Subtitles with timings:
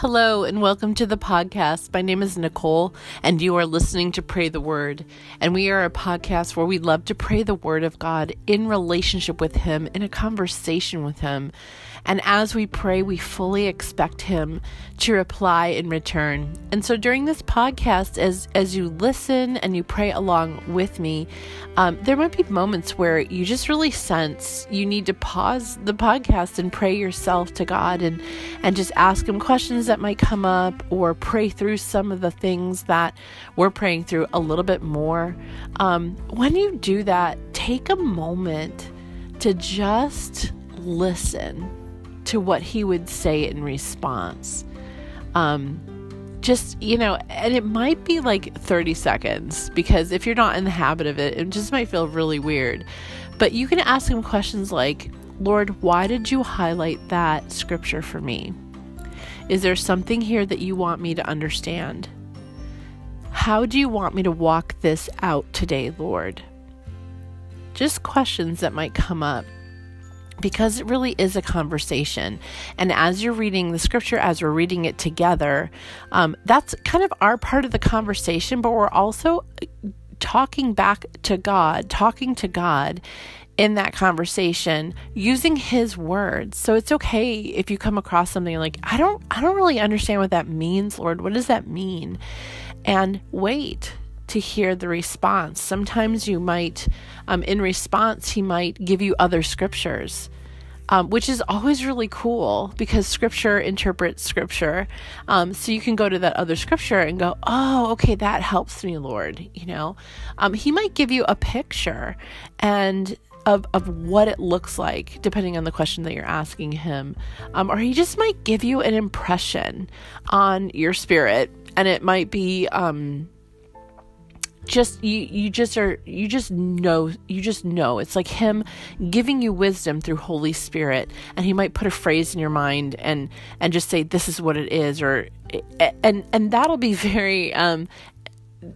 [0.00, 1.92] Hello, and welcome to the podcast.
[1.92, 5.04] My name is Nicole, and you are listening to Pray the Word.
[5.40, 8.68] And we are a podcast where we love to pray the Word of God in
[8.68, 11.50] relationship with Him, in a conversation with Him.
[12.06, 14.60] And as we pray, we fully expect Him
[14.98, 16.52] to reply in return.
[16.72, 21.28] And so during this podcast, as, as you listen and you pray along with me,
[21.76, 25.94] um, there might be moments where you just really sense you need to pause the
[25.94, 28.20] podcast and pray yourself to God and,
[28.62, 32.30] and just ask Him questions that might come up or pray through some of the
[32.30, 33.16] things that
[33.56, 35.36] we're praying through a little bit more.
[35.76, 38.90] Um, when you do that, take a moment
[39.40, 41.68] to just listen
[42.28, 44.62] to what he would say in response.
[45.34, 45.80] Um,
[46.42, 50.64] just, you know, and it might be like 30 seconds because if you're not in
[50.64, 52.84] the habit of it, it just might feel really weird.
[53.38, 58.20] But you can ask him questions like, Lord, why did you highlight that scripture for
[58.20, 58.52] me?
[59.48, 62.10] Is there something here that you want me to understand?
[63.30, 66.42] How do you want me to walk this out today, Lord?
[67.72, 69.46] Just questions that might come up
[70.40, 72.38] because it really is a conversation.
[72.76, 75.70] And as you're reading the scripture, as we're reading it together,
[76.12, 79.44] um, that's kind of our part of the conversation, but we're also
[80.20, 83.00] talking back to God, talking to God
[83.56, 86.56] in that conversation using his words.
[86.56, 90.20] So it's okay if you come across something like, I don't I don't really understand
[90.20, 91.20] what that means, Lord.
[91.20, 92.18] What does that mean?
[92.84, 93.94] And wait
[94.28, 95.60] to hear the response.
[95.60, 96.88] Sometimes you might
[97.26, 100.30] um, in response he might give you other scriptures.
[100.90, 104.88] Um, which is always really cool because scripture interprets scripture.
[105.28, 108.82] Um, so you can go to that other scripture and go, oh, okay, that helps
[108.82, 109.50] me, Lord.
[109.52, 109.96] You know,
[110.38, 112.16] um, he might give you a picture
[112.58, 117.16] and of, of what it looks like, depending on the question that you're asking him.
[117.54, 119.88] Um, or he just might give you an impression
[120.28, 123.28] on your spirit, and it might be um,
[124.66, 128.64] just you you just are you just know you just know it's like him
[129.10, 132.94] giving you wisdom through holy spirit and he might put a phrase in your mind
[132.96, 133.28] and
[133.60, 135.28] and just say this is what it is or
[136.02, 137.88] and and that'll be very um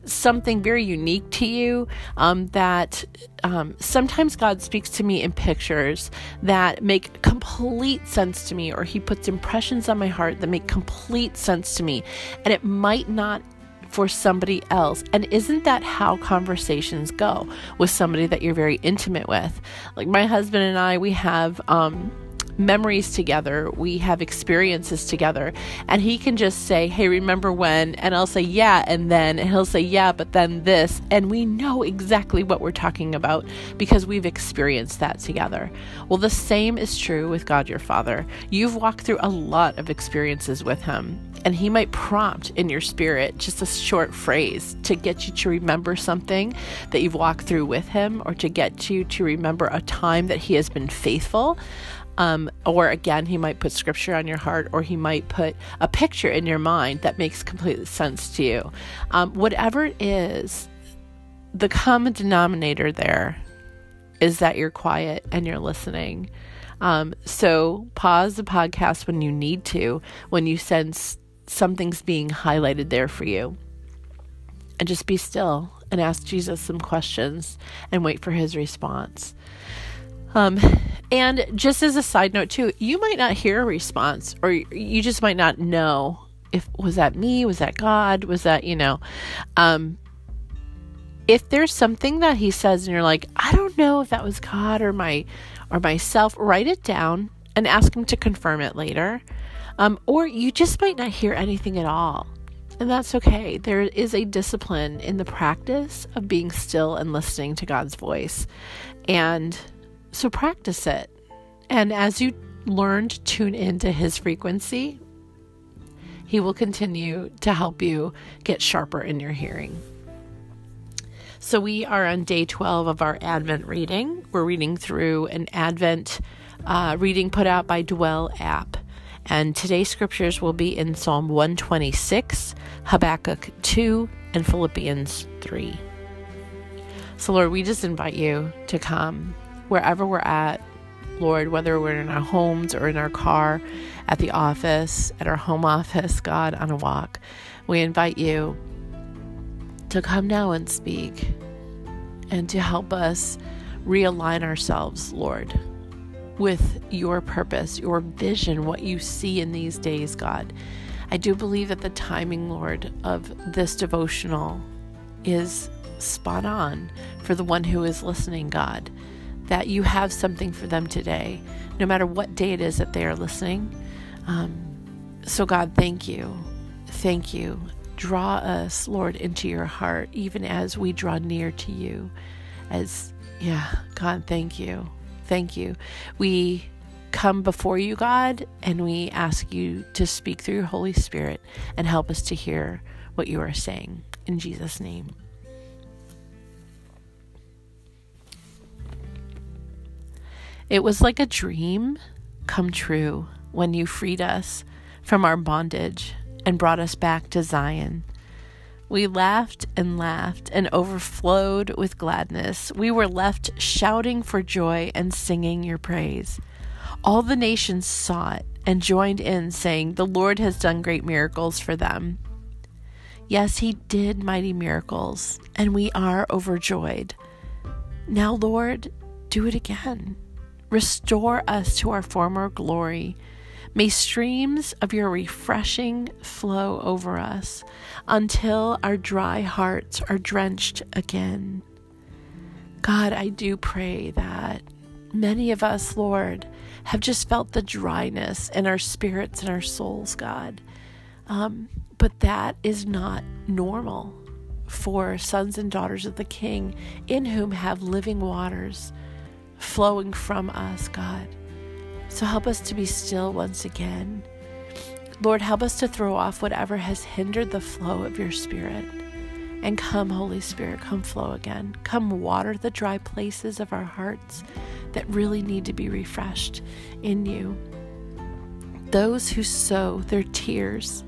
[0.05, 3.05] something very unique to you um, that
[3.43, 6.11] um, sometimes God speaks to me in pictures
[6.43, 10.67] that make complete sense to me, or He puts impressions on my heart that make
[10.67, 12.03] complete sense to me.
[12.45, 13.43] And it might not
[13.93, 15.05] for somebody else.
[15.13, 17.47] And isn't that how conversations go
[17.79, 19.61] with somebody that you're very intimate with?
[19.97, 22.11] Like my husband and I, we have, um,
[22.59, 25.53] memories together, we have experiences together,
[25.89, 27.95] and he can just say, Hey, remember when?
[27.97, 31.01] And I'll say, Yeah, and then, and he'll say, Yeah, but then this.
[31.11, 33.45] And we know exactly what we're talking about
[33.77, 35.71] because we've experienced that together.
[36.09, 38.27] Well, the same is true with God your Father.
[38.51, 42.81] You've walked through a lot of experiences with Him, and He might prompt in your
[42.81, 46.55] spirit just a short phrase to get you to remember something
[46.91, 50.39] that you've walked through with Him or to get you to remember a time that
[50.39, 51.59] He has been faithful.
[52.19, 55.89] Um, or again, he might put scripture on your heart, or he might put a
[55.89, 58.73] picture in your mind that makes complete sense to you.
[59.13, 60.69] Um, whatever it is,
[61.55, 63.37] the common denominator there
[64.21, 66.31] is that you're quiet and you're listening.
[66.81, 72.91] Um, so pause the podcast when you need to, when you sense something's being highlighted
[72.91, 73.57] there for you.
[74.79, 77.59] And just be still and ask Jesus some questions
[77.93, 79.35] and wait for his response.
[80.35, 80.59] Um,
[81.11, 85.03] and just as a side note, too, you might not hear a response, or you
[85.03, 86.19] just might not know
[86.53, 89.01] if was that me, was that God, was that you know.
[89.57, 89.99] Um,
[91.29, 94.41] if there's something that he says and you're like, I don't know if that was
[94.41, 95.25] God or my
[95.71, 99.23] or myself, write it down and ask him to confirm it later.
[99.79, 102.27] Um, or you just might not hear anything at all.
[102.81, 103.59] And that's okay.
[103.59, 108.47] There is a discipline in the practice of being still and listening to God's voice.
[109.09, 109.57] And
[110.13, 111.11] so practice it.
[111.69, 112.35] And as you
[112.67, 115.01] learn to tune into his frequency,
[116.27, 118.13] he will continue to help you
[118.45, 119.81] get sharper in your hearing.
[121.41, 124.25] So, we are on day 12 of our Advent reading.
[124.31, 126.21] We're reading through an Advent
[126.65, 128.77] uh, reading put out by Dwell app.
[129.27, 132.55] And today's scriptures will be in Psalm 126,
[132.85, 135.79] Habakkuk 2, and Philippians 3.
[137.17, 139.35] So, Lord, we just invite you to come
[139.73, 140.61] wherever we're at,
[141.19, 143.59] Lord, whether we're in our homes or in our car,
[144.07, 147.19] at the office, at our home office, God, on a walk,
[147.67, 148.55] we invite you
[149.89, 151.27] to come now and speak
[152.31, 153.39] and to help us
[153.87, 155.59] realign ourselves, Lord,
[156.37, 160.53] with your purpose, your vision, what you see in these days, God.
[161.11, 164.61] I do believe that the timing, Lord, of this devotional
[165.25, 166.91] is spot on
[167.23, 168.91] for the one who is listening, God.
[169.53, 171.39] That you have something for them today,
[171.79, 173.71] no matter what day it is that they are listening.
[174.27, 176.35] Um, so, God, thank you.
[176.87, 177.61] Thank you.
[177.97, 182.11] Draw us, Lord, into your heart, even as we draw near to you.
[182.71, 184.89] As, yeah, God, thank you.
[185.27, 185.77] Thank you.
[186.17, 186.65] We
[187.11, 191.43] come before you, God, and we ask you to speak through your Holy Spirit
[191.77, 192.81] and help us to hear
[193.17, 194.03] what you are saying.
[194.25, 195.15] In Jesus' name.
[200.73, 201.99] It was like a dream
[202.47, 204.65] come true when you freed us
[205.03, 206.15] from our bondage
[206.47, 208.05] and brought us back to Zion.
[208.89, 212.73] We laughed and laughed and overflowed with gladness.
[212.75, 216.41] We were left shouting for joy and singing your praise.
[217.05, 221.61] All the nations saw it and joined in, saying, The Lord has done great miracles
[221.61, 222.19] for them.
[223.29, 227.15] Yes, he did mighty miracles, and we are overjoyed.
[228.09, 228.91] Now, Lord,
[229.29, 230.17] do it again.
[230.73, 233.15] Restore us to our former glory.
[233.75, 237.63] May streams of your refreshing flow over us
[238.09, 241.61] until our dry hearts are drenched again.
[242.81, 244.63] God, I do pray that
[245.13, 246.49] many of us, Lord,
[246.85, 250.63] have just felt the dryness in our spirits and our souls, God.
[251.27, 254.15] Um, but that is not normal
[254.69, 256.75] for sons and daughters of the King,
[257.09, 258.91] in whom have living waters
[259.63, 261.29] flowing from us, God.
[262.09, 264.23] So help us to be still once again.
[265.23, 268.85] Lord, help us to throw off whatever has hindered the flow of your Spirit.
[269.63, 271.77] And come, Holy Spirit, come flow again.
[271.85, 274.43] Come water the dry places of our hearts
[274.93, 276.63] that really need to be refreshed
[277.03, 277.57] in you.
[278.91, 281.05] Those who sow their tears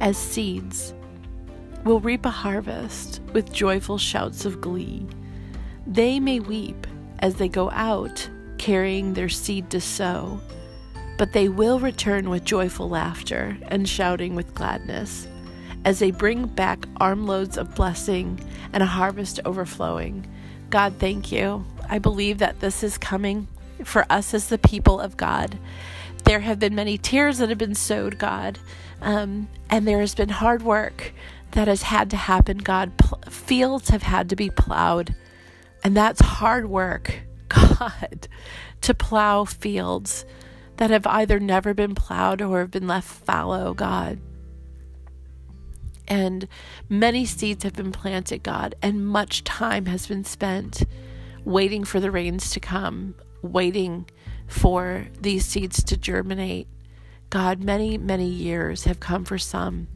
[0.00, 0.94] as seeds
[1.84, 5.06] will reap a harvest with joyful shouts of glee.
[5.86, 6.86] They may weep
[7.18, 8.28] as they go out
[8.58, 10.40] carrying their seed to sow,
[11.18, 15.26] but they will return with joyful laughter and shouting with gladness
[15.84, 18.40] as they bring back armloads of blessing
[18.72, 20.26] and a harvest overflowing.
[20.68, 21.64] God, thank you.
[21.88, 23.46] I believe that this is coming
[23.84, 25.58] for us as the people of God.
[26.24, 28.58] There have been many tears that have been sowed, God,
[29.00, 31.12] um, and there has been hard work
[31.52, 32.90] that has had to happen, God.
[33.28, 35.14] Fields have had to be plowed
[35.86, 38.26] and that's hard work, God,
[38.80, 40.26] to plow fields
[40.78, 44.18] that have either never been plowed or have been left fallow, God.
[46.08, 46.48] And
[46.88, 50.82] many seeds have been planted, God, and much time has been spent
[51.44, 54.10] waiting for the rains to come, waiting
[54.48, 56.66] for these seeds to germinate.
[57.30, 59.86] God, many, many years have come for some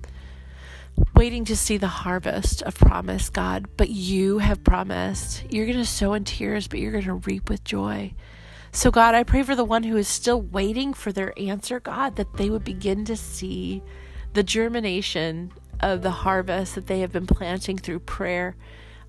[1.14, 3.68] waiting to see the harvest of promise, God.
[3.76, 7.48] But you have promised you're going to sow in tears, but you're going to reap
[7.48, 8.14] with joy.
[8.72, 12.16] So, God, I pray for the one who is still waiting for their answer, God,
[12.16, 13.82] that they would begin to see
[14.32, 18.56] the germination of the harvest that they have been planting through prayer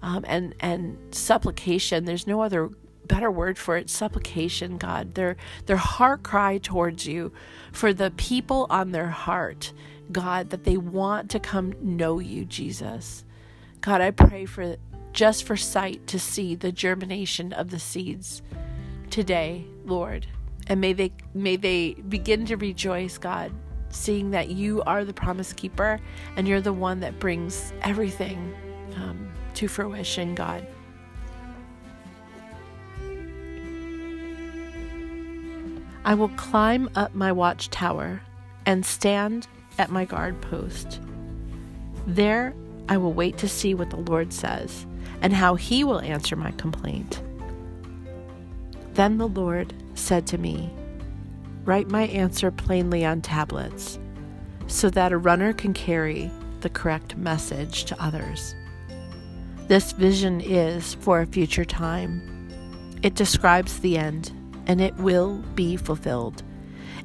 [0.02, 2.06] um, and and supplication.
[2.06, 2.72] There's no other
[3.06, 7.32] better word for it supplication god their their heart cry towards you
[7.74, 9.74] for the people on their heart
[10.12, 13.24] God, that they want to come know you, Jesus.
[13.82, 14.78] God, I pray for
[15.14, 18.42] just for sight to see the germination of the seeds
[19.10, 20.28] today, Lord.
[20.68, 23.52] And may they may they begin to rejoice, God,
[23.90, 26.00] seeing that you are the promise keeper
[26.36, 28.54] and you're the one that brings everything
[28.96, 30.66] um, to fruition, God.
[36.04, 38.22] I will climb up my watchtower
[38.66, 39.48] and stand
[39.82, 41.02] at my guard post.
[42.08, 42.54] There
[42.88, 44.86] I will wait to see what the Lord says
[45.22, 47.22] and how he will answer my complaint.
[48.94, 50.70] Then the Lord said to me,
[51.66, 54.00] Write my answer plainly on tablets,
[54.68, 58.56] so that a runner can carry the correct message to others.
[59.68, 62.50] This vision is for a future time.
[63.04, 64.32] It describes the end,
[64.66, 66.44] and it will be fulfilled.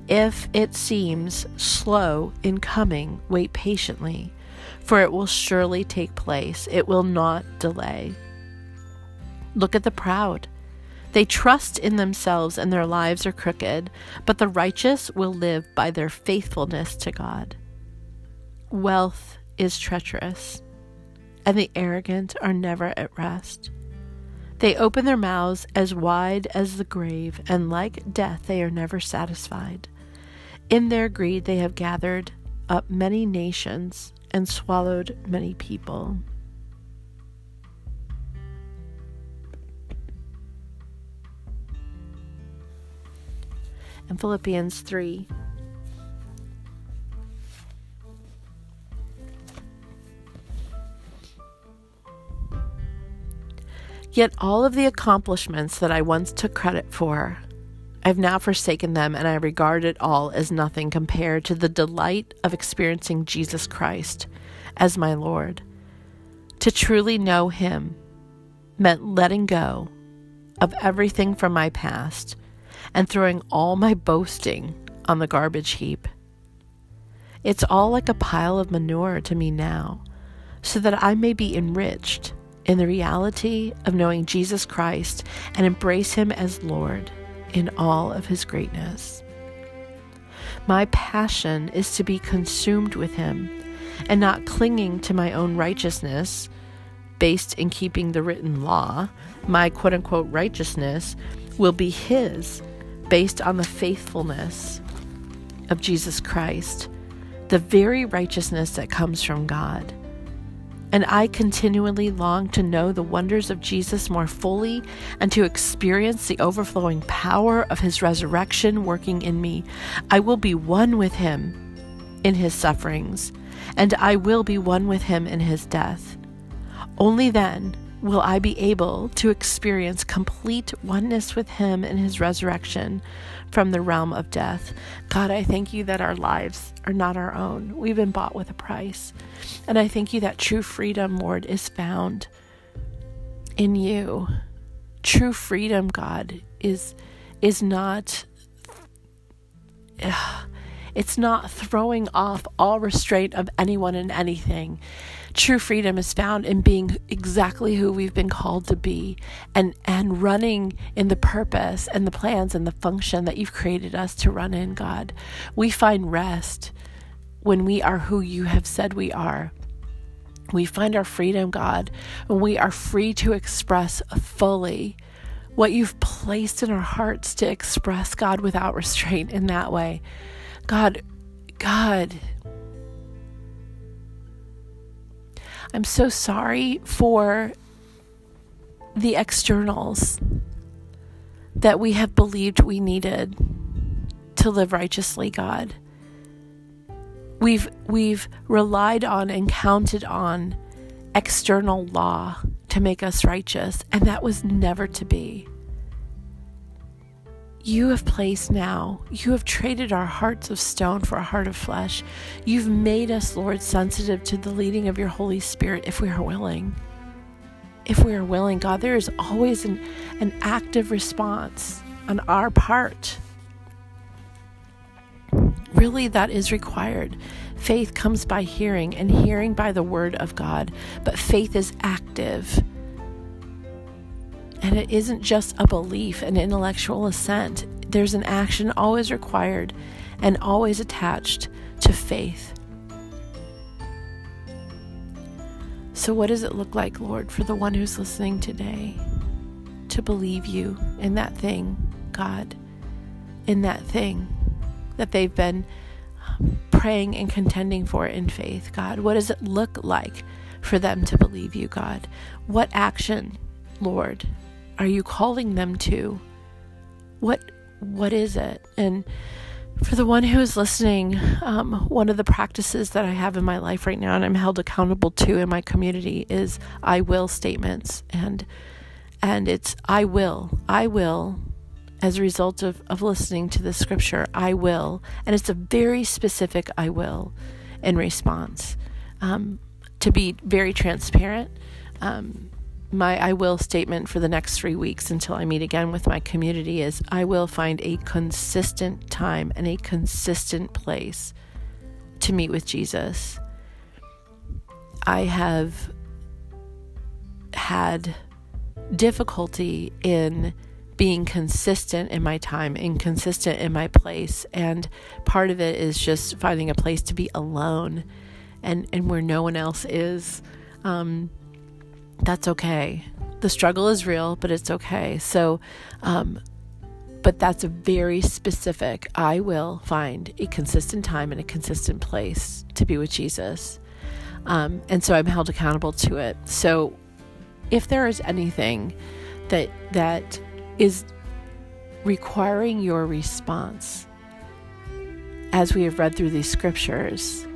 [0.08, 4.32] If it seems slow in coming, wait patiently,
[4.80, 6.68] for it will surely take place.
[6.70, 8.14] It will not delay.
[9.56, 10.46] Look at the proud.
[11.12, 13.90] They trust in themselves and their lives are crooked,
[14.26, 17.56] but the righteous will live by their faithfulness to God.
[18.70, 20.62] Wealth is treacherous,
[21.44, 23.70] and the arrogant are never at rest.
[24.58, 29.00] They open their mouths as wide as the grave, and like death, they are never
[29.00, 29.88] satisfied.
[30.68, 32.32] In their greed, they have gathered
[32.68, 36.18] up many nations and swallowed many people.
[44.08, 45.28] And Philippians 3
[54.12, 57.36] Yet all of the accomplishments that I once took credit for,
[58.06, 62.34] I've now forsaken them and I regard it all as nothing compared to the delight
[62.44, 64.28] of experiencing Jesus Christ
[64.76, 65.60] as my Lord.
[66.60, 67.96] To truly know Him
[68.78, 69.88] meant letting go
[70.60, 72.36] of everything from my past
[72.94, 74.72] and throwing all my boasting
[75.06, 76.06] on the garbage heap.
[77.42, 80.04] It's all like a pile of manure to me now,
[80.62, 82.34] so that I may be enriched
[82.66, 85.24] in the reality of knowing Jesus Christ
[85.56, 87.10] and embrace Him as Lord
[87.52, 89.22] in all of His greatness.
[90.66, 93.50] My passion is to be consumed with Him
[94.08, 96.48] and not clinging to my own righteousness
[97.18, 99.08] based in keeping the written law.
[99.46, 101.16] My quote unquote righteousness
[101.58, 102.62] will be His
[103.08, 104.80] based on the faithfulness
[105.70, 106.88] of Jesus Christ,
[107.48, 109.92] the very righteousness that comes from God.
[110.92, 114.82] And I continually long to know the wonders of Jesus more fully
[115.20, 119.64] and to experience the overflowing power of his resurrection working in me.
[120.10, 121.62] I will be one with him
[122.24, 123.32] in his sufferings,
[123.76, 126.16] and I will be one with him in his death.
[126.98, 127.76] Only then
[128.06, 133.02] will I be able to experience complete oneness with Him in His resurrection
[133.50, 134.72] from the realm of death.
[135.08, 137.76] God, I thank you that our lives are not our own.
[137.76, 139.12] We've been bought with a price.
[139.66, 142.28] And I thank you that true freedom, Lord, is found
[143.56, 144.28] in you.
[145.02, 146.94] True freedom, God, is
[147.40, 148.24] is not
[150.94, 154.80] it's not throwing off all restraint of anyone and anything.
[155.36, 159.18] True freedom is found in being exactly who we've been called to be
[159.54, 163.94] and, and running in the purpose and the plans and the function that you've created
[163.94, 165.12] us to run in, God.
[165.54, 166.72] We find rest
[167.40, 169.52] when we are who you have said we are.
[170.54, 171.90] We find our freedom, God,
[172.28, 174.96] when we are free to express fully
[175.54, 180.00] what you've placed in our hearts to express, God, without restraint in that way.
[180.66, 181.02] God,
[181.58, 182.14] God,
[185.76, 187.52] I'm so sorry for
[188.96, 190.18] the externals
[191.54, 193.36] that we have believed we needed
[194.36, 195.74] to live righteously, God.
[197.40, 200.56] We've we've relied on and counted on
[201.14, 202.38] external law
[202.70, 205.46] to make us righteous, and that was never to be
[207.66, 211.56] you have placed now, you have traded our hearts of stone for a heart of
[211.56, 212.04] flesh.
[212.44, 216.22] You've made us, Lord, sensitive to the leading of your Holy Spirit if we are
[216.22, 216.76] willing.
[217.84, 219.80] If we are willing, God, there is always an,
[220.20, 223.18] an active response on our part.
[225.74, 227.16] Really, that is required.
[227.56, 232.62] Faith comes by hearing, and hearing by the word of God, but faith is active.
[234.62, 237.66] And it isn't just a belief, an intellectual assent.
[237.90, 239.72] There's an action always required
[240.22, 241.48] and always attached
[241.80, 242.52] to faith.
[245.96, 248.94] So, what does it look like, Lord, for the one who's listening today
[249.88, 251.76] to believe you in that thing,
[252.12, 252.54] God,
[253.46, 254.28] in that thing
[254.98, 255.64] that they've been
[256.28, 259.00] um, praying and contending for in faith, God?
[259.00, 260.22] What does it look like
[260.60, 262.06] for them to believe you, God?
[262.46, 263.38] What action,
[263.80, 264.26] Lord,
[264.78, 266.20] are you calling them to?
[267.20, 267.40] What
[267.80, 268.64] what is it?
[268.76, 269.04] And
[269.84, 273.44] for the one who is listening, um, one of the practices that I have in
[273.44, 277.28] my life right now and I'm held accountable to in my community is I will
[277.28, 278.02] statements.
[278.10, 278.46] And
[279.22, 280.58] and it's I will.
[280.68, 281.38] I will
[282.02, 285.02] as a result of, of listening to the scripture, I will.
[285.24, 287.32] And it's a very specific I will
[287.82, 288.76] in response.
[289.20, 289.58] Um,
[290.00, 291.50] to be very transparent,
[292.00, 292.50] um,
[292.96, 296.20] my I will statement for the next three weeks until I meet again with my
[296.20, 301.34] community is I will find a consistent time and a consistent place
[302.20, 303.38] to meet with Jesus.
[305.06, 305.92] I have
[307.54, 308.14] had
[308.94, 310.54] difficulty in
[310.96, 314.88] being consistent in my time and consistent in my place and
[315.24, 318.04] part of it is just finding a place to be alone
[318.62, 320.40] and and where no one else is
[320.84, 321.28] um,
[322.22, 323.04] that's okay.
[323.40, 325.18] The struggle is real, but it's okay.
[325.18, 325.60] So,
[326.02, 326.40] um,
[327.22, 329.08] but that's a very specific.
[329.14, 333.80] I will find a consistent time and a consistent place to be with Jesus.
[334.46, 336.36] Um, and so I'm held accountable to it.
[336.44, 336.96] So
[337.70, 338.94] if there is anything
[339.48, 340.40] that that
[340.78, 341.04] is
[342.04, 344.06] requiring your response
[345.52, 347.46] as we have read through these scriptures,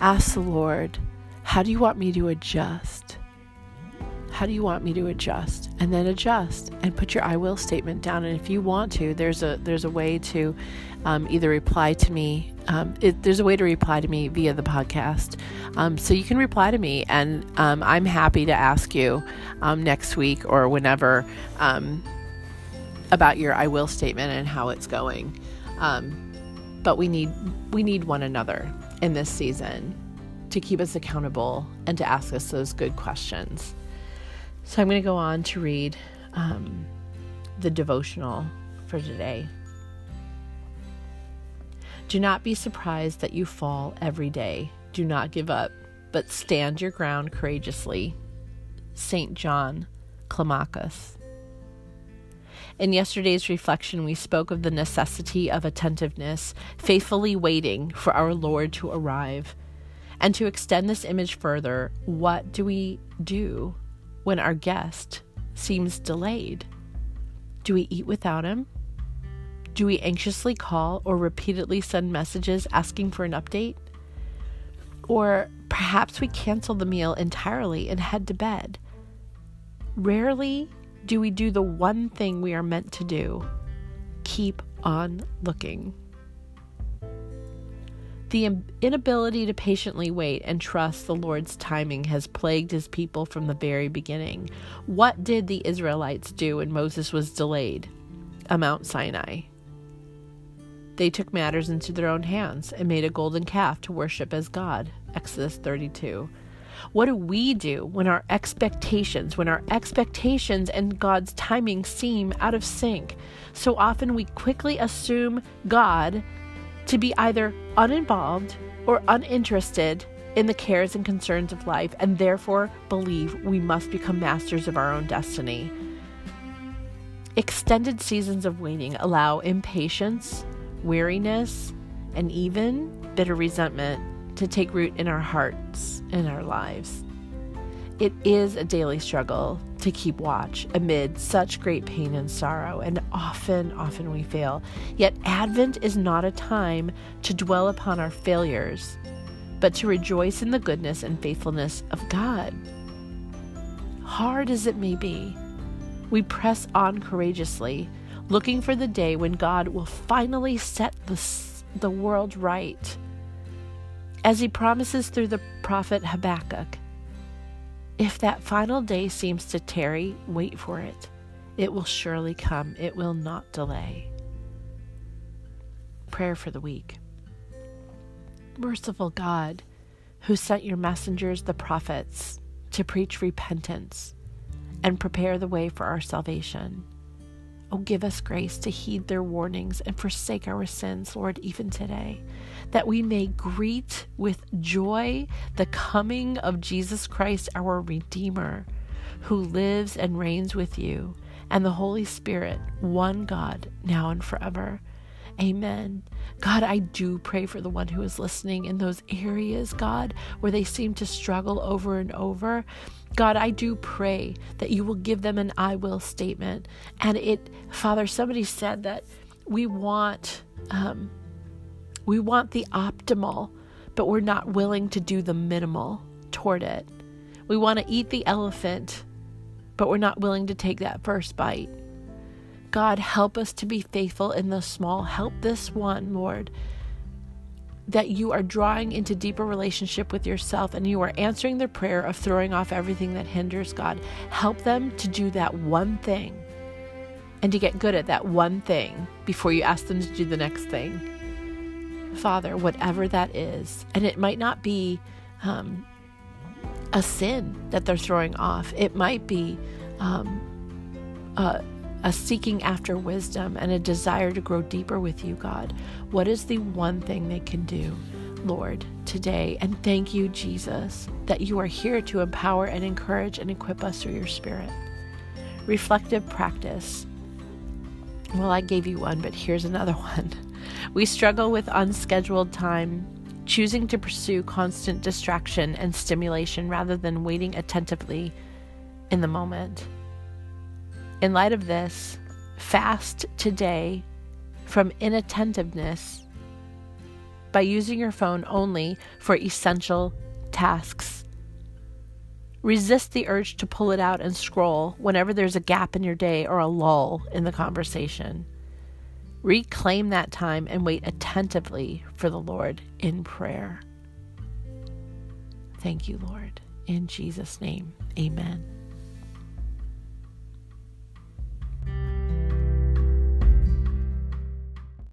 [0.00, 0.98] ask the Lord,
[1.42, 3.18] how do you want me to adjust?
[4.40, 5.68] How do you want me to adjust?
[5.80, 8.24] And then adjust and put your I will statement down.
[8.24, 10.56] And if you want to, there's a there's a way to
[11.04, 12.54] um, either reply to me.
[12.66, 15.38] Um, it, there's a way to reply to me via the podcast.
[15.76, 19.22] Um, so you can reply to me, and um, I'm happy to ask you
[19.60, 21.26] um, next week or whenever
[21.58, 22.02] um,
[23.12, 25.38] about your I will statement and how it's going.
[25.78, 27.28] but we need
[27.74, 29.94] we need one another in this season
[30.48, 33.74] to keep us accountable and to ask us those good questions.
[34.70, 35.96] So I'm going to go on to read
[36.32, 36.86] um,
[37.58, 38.46] the devotional
[38.86, 39.48] for today.
[42.06, 44.70] Do not be surprised that you fall every day.
[44.92, 45.72] Do not give up,
[46.12, 48.14] but stand your ground courageously.
[48.94, 49.34] St.
[49.34, 49.88] John
[50.28, 51.16] Climacus.
[52.78, 58.72] In yesterday's reflection, we spoke of the necessity of attentiveness, faithfully waiting for our Lord
[58.74, 59.56] to arrive.
[60.20, 63.74] And to extend this image further, what do we do
[64.24, 65.22] when our guest
[65.54, 66.64] seems delayed?
[67.64, 68.66] Do we eat without him?
[69.74, 73.76] Do we anxiously call or repeatedly send messages asking for an update?
[75.08, 78.78] Or perhaps we cancel the meal entirely and head to bed.
[79.96, 80.68] Rarely
[81.06, 83.44] do we do the one thing we are meant to do
[84.24, 85.92] keep on looking.
[88.30, 88.48] The
[88.80, 93.54] inability to patiently wait and trust the Lord's timing has plagued his people from the
[93.54, 94.50] very beginning.
[94.86, 97.88] What did the Israelites do when Moses was delayed
[98.48, 99.42] at Mount Sinai?
[100.94, 104.46] They took matters into their own hands and made a golden calf to worship as
[104.46, 104.92] God.
[105.12, 106.30] Exodus 32.
[106.92, 112.54] What do we do when our expectations, when our expectations and God's timing seem out
[112.54, 113.16] of sync?
[113.54, 116.22] So often we quickly assume God
[116.90, 122.68] to be either uninvolved or uninterested in the cares and concerns of life, and therefore
[122.88, 125.70] believe we must become masters of our own destiny.
[127.36, 130.44] Extended seasons of waiting allow impatience,
[130.82, 131.72] weariness,
[132.16, 137.04] and even bitter resentment to take root in our hearts and our lives.
[138.00, 143.00] It is a daily struggle to keep watch amid such great pain and sorrow, and
[143.12, 144.62] often, often we fail.
[144.96, 146.90] Yet, Advent is not a time
[147.22, 148.98] to dwell upon our failures,
[149.60, 152.54] but to rejoice in the goodness and faithfulness of God.
[154.04, 155.36] Hard as it may be,
[156.10, 157.88] we press on courageously,
[158.28, 161.20] looking for the day when God will finally set the,
[161.76, 162.96] the world right.
[164.24, 166.76] As he promises through the prophet Habakkuk,
[168.00, 171.10] if that final day seems to tarry, wait for it.
[171.58, 174.08] It will surely come, it will not delay.
[176.10, 176.96] Prayer for the week.
[178.56, 179.62] Merciful God,
[180.20, 184.14] who sent your messengers, the prophets, to preach repentance
[184.82, 186.82] and prepare the way for our salvation.
[187.72, 192.20] Oh, give us grace to heed their warnings and forsake our sins, Lord, even today,
[192.72, 198.66] that we may greet with joy the coming of Jesus Christ, our Redeemer,
[199.22, 201.14] who lives and reigns with you,
[201.48, 204.80] and the Holy Spirit, one God, now and forever.
[205.40, 206.02] Amen.
[206.40, 210.52] God, I do pray for the one who is listening in those areas, God, where
[210.52, 212.64] they seem to struggle over and over.
[213.16, 216.68] God, I do pray that you will give them an I will statement.
[217.00, 219.04] And it, Father, somebody said that
[219.46, 221.10] we want, um,
[222.06, 223.50] we want the optimal,
[223.94, 226.86] but we're not willing to do the minimal toward it.
[227.48, 229.04] We want to eat the elephant,
[229.76, 231.70] but we're not willing to take that first bite.
[232.70, 235.02] God, help us to be faithful in the small.
[235.02, 236.50] Help this one, Lord,
[237.88, 242.00] that you are drawing into deeper relationship with yourself and you are answering their prayer
[242.00, 244.00] of throwing off everything that hinders God.
[244.30, 246.40] Help them to do that one thing
[247.42, 250.36] and to get good at that one thing before you ask them to do the
[250.36, 251.00] next thing.
[252.16, 255.00] Father, whatever that is, and it might not be
[255.42, 255.84] um,
[256.92, 259.58] a sin that they're throwing off, it might be
[260.00, 260.40] um,
[261.36, 261.64] a,
[262.02, 265.74] a seeking after wisdom, and a desire to grow deeper with you, God.
[266.10, 267.94] What is the one thing they can do,
[268.44, 269.58] Lord, today?
[269.60, 274.02] And thank you, Jesus, that you are here to empower and encourage and equip us
[274.02, 274.70] through your Spirit.
[275.66, 277.06] Reflective practice.
[278.34, 280.32] Well, I gave you one, but here's another one.
[280.94, 283.06] We struggle with unscheduled time,
[283.44, 288.32] choosing to pursue constant distraction and stimulation rather than waiting attentively
[289.10, 289.86] in the moment.
[291.20, 292.18] In light of this,
[292.56, 294.02] fast today
[294.64, 296.22] from inattentiveness
[297.52, 300.14] by using your phone only for essential
[300.50, 301.24] tasks.
[302.62, 306.14] Resist the urge to pull it out and scroll whenever there's a gap in your
[306.14, 308.46] day or a lull in the conversation.
[309.42, 313.80] Reclaim that time and wait attentively for the Lord in prayer.
[315.80, 316.60] Thank you, Lord.
[316.86, 318.79] In Jesus' name, amen.